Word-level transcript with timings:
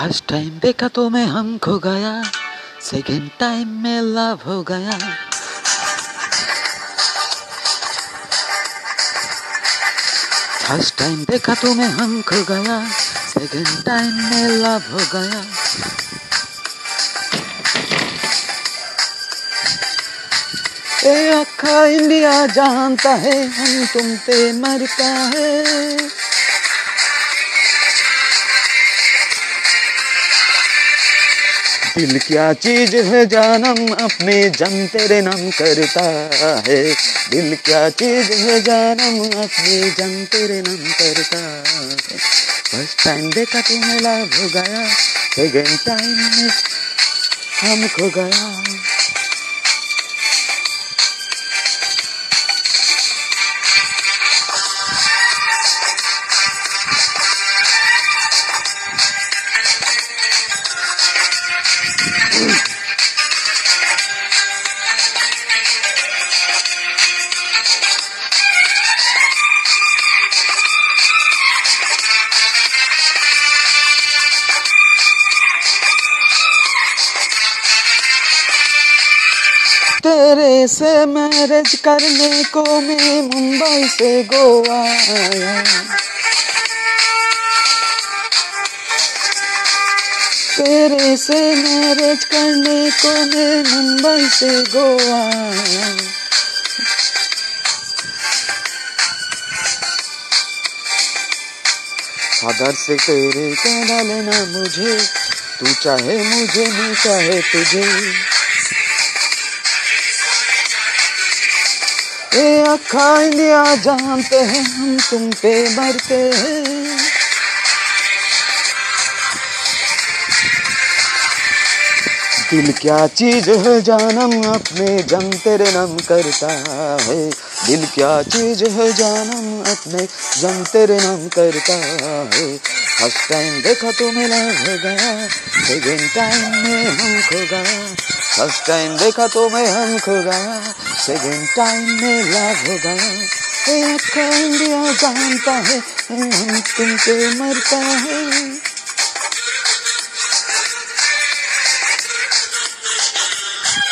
Time 0.00 0.58
देखा 0.58 0.88
तो 0.88 1.08
मैं 1.10 1.24
हम 1.26 1.56
खो 1.58 1.78
गया 1.78 2.12
सेकेंड 2.80 3.28
टाइम 3.40 3.68
में 3.82 4.00
लव 4.00 4.38
हो 4.46 4.62
गया। 4.62 4.98
फ़र्स्ट 10.58 10.98
टाइम 10.98 11.24
देखा 11.24 11.54
तो 11.54 11.74
मैं 11.74 11.88
हम 11.88 12.22
खो 12.22 12.42
गया 12.44 12.78
सेकेंड 13.28 13.66
टाइम 13.66 14.14
में 14.30 14.46
लव 14.46 14.82
हो 14.92 15.04
गया। 15.12 15.42
ए 21.04 21.28
अखा 21.30 21.84
इंडिया 21.84 22.46
जानता 22.46 23.10
है, 23.10 23.36
हम 23.48 23.86
तुम 23.86 24.16
पे 24.16 24.52
मरता 24.52 25.12
है। 25.36 26.20
दिल 32.00 32.18
क्या 32.18 32.52
चीज़ 32.52 32.96
है 32.96 33.26
जानम 33.26 33.94
अपने 33.94 34.50
जम 34.50 34.86
तेरे 34.86 35.20
नाम 35.22 35.50
करता 35.50 36.04
है? 36.68 36.94
दिल 37.30 37.56
क्या 37.64 37.88
चीज़ 37.90 38.32
है 38.32 38.60
जानम 38.62 39.18
अपने 39.42 39.90
जम 39.90 40.24
तेरे 40.24 40.60
नाम 40.60 40.76
करता 40.76 41.38
है? 41.38 41.96
फ़र्स्ट 42.70 43.04
टाइम 43.04 43.30
देखा 43.30 43.60
तुम्हें 43.60 44.00
लाभ 44.00 44.34
हो 44.34 44.48
गया 44.48 44.88
सेकेंड 45.36 45.78
टाइम 45.86 46.16
में 46.16 46.50
हम 47.62 47.88
खो 47.88 48.08
गया। 48.08 48.64
तेरे 80.00 80.68
से 80.68 81.06
मैरिज 81.06 81.74
करने 81.74 82.44
को 82.44 82.80
मैं 82.80 83.22
मुंबई 83.22 83.88
से 83.88 84.22
गोवा 84.22 84.78
आया। 84.80 85.62
तेरे 90.56 91.16
से 91.16 91.54
मैरिज 91.54 92.24
करने 92.24 92.90
को 92.90 93.08
मैं 93.08 93.62
मुंबई 93.70 94.28
से 94.28 94.50
गोवा 94.62 95.20
आया। 95.20 95.94
फादर 102.42 102.72
से 102.72 102.94
तेरे 102.94 103.54
कहना 103.54 104.02
लेना 104.02 104.58
मुझे, 104.58 104.98
तू 105.60 105.74
चाहे 105.74 106.18
मुझे, 106.18 106.66
मैं 106.66 106.94
चाहे 106.94 107.40
तुझे। 107.40 108.29
ए 112.34 112.64
अखा 112.68 113.20
इंडिया 113.20 113.74
जानते 113.76 114.36
हैं, 114.36 114.62
हम 114.64 114.98
तुम 115.10 115.30
पे 115.30 115.52
मरते 115.68 116.14
हैं। 116.14 116.98
दिल 122.50 122.72
क्या 122.72 123.06
चीज़ 123.06 123.50
है, 123.50 123.82
जानम 123.82 124.42
अपने 124.52 125.02
जम 125.02 125.30
तेरे 125.44 125.72
नम 125.72 125.96
करता 126.08 126.52
है। 127.02 127.30
दिल 127.66 127.86
क्या 127.94 128.22
चीज़ 128.22 128.64
है, 128.64 128.92
जानम 128.92 129.60
अपने 129.70 130.08
जम 130.40 130.64
तेरे 130.64 130.98
नम 131.00 131.28
करता 131.28 131.74
है। 131.74 132.89
फ़र्स्ट 133.00 133.28
टाइम 133.32 133.60
देखा 133.62 133.90
तुम्हें 133.90 134.14
मिला 134.14 134.36
हो 134.36 134.76
गया 134.82 135.28
सेकेंड 135.66 136.00
टाइम 136.14 136.50
में 136.50 136.84
हम 136.84 137.20
खो 137.20 137.46
गया 137.50 137.94
फ़र्स्ट 138.36 138.66
टाइम 138.66 138.96
देखा 138.96 139.26
तुम्हें 139.26 139.66
हम 139.66 139.98
खो 139.98 140.22
गया 140.22 140.74
सेकेंड 141.06 141.48
टाइम 141.56 142.02
में 142.02 142.24
लाभ 142.24 142.68
हो 142.68 142.78
गया 142.82 143.30
इंडिया 143.68 144.92
जानता 144.92 145.52
है, 145.52 145.78
हम 146.10 146.60
तुम 146.60 146.96
पे 146.96 147.34
मरता 147.34 147.76
है। 147.76 148.49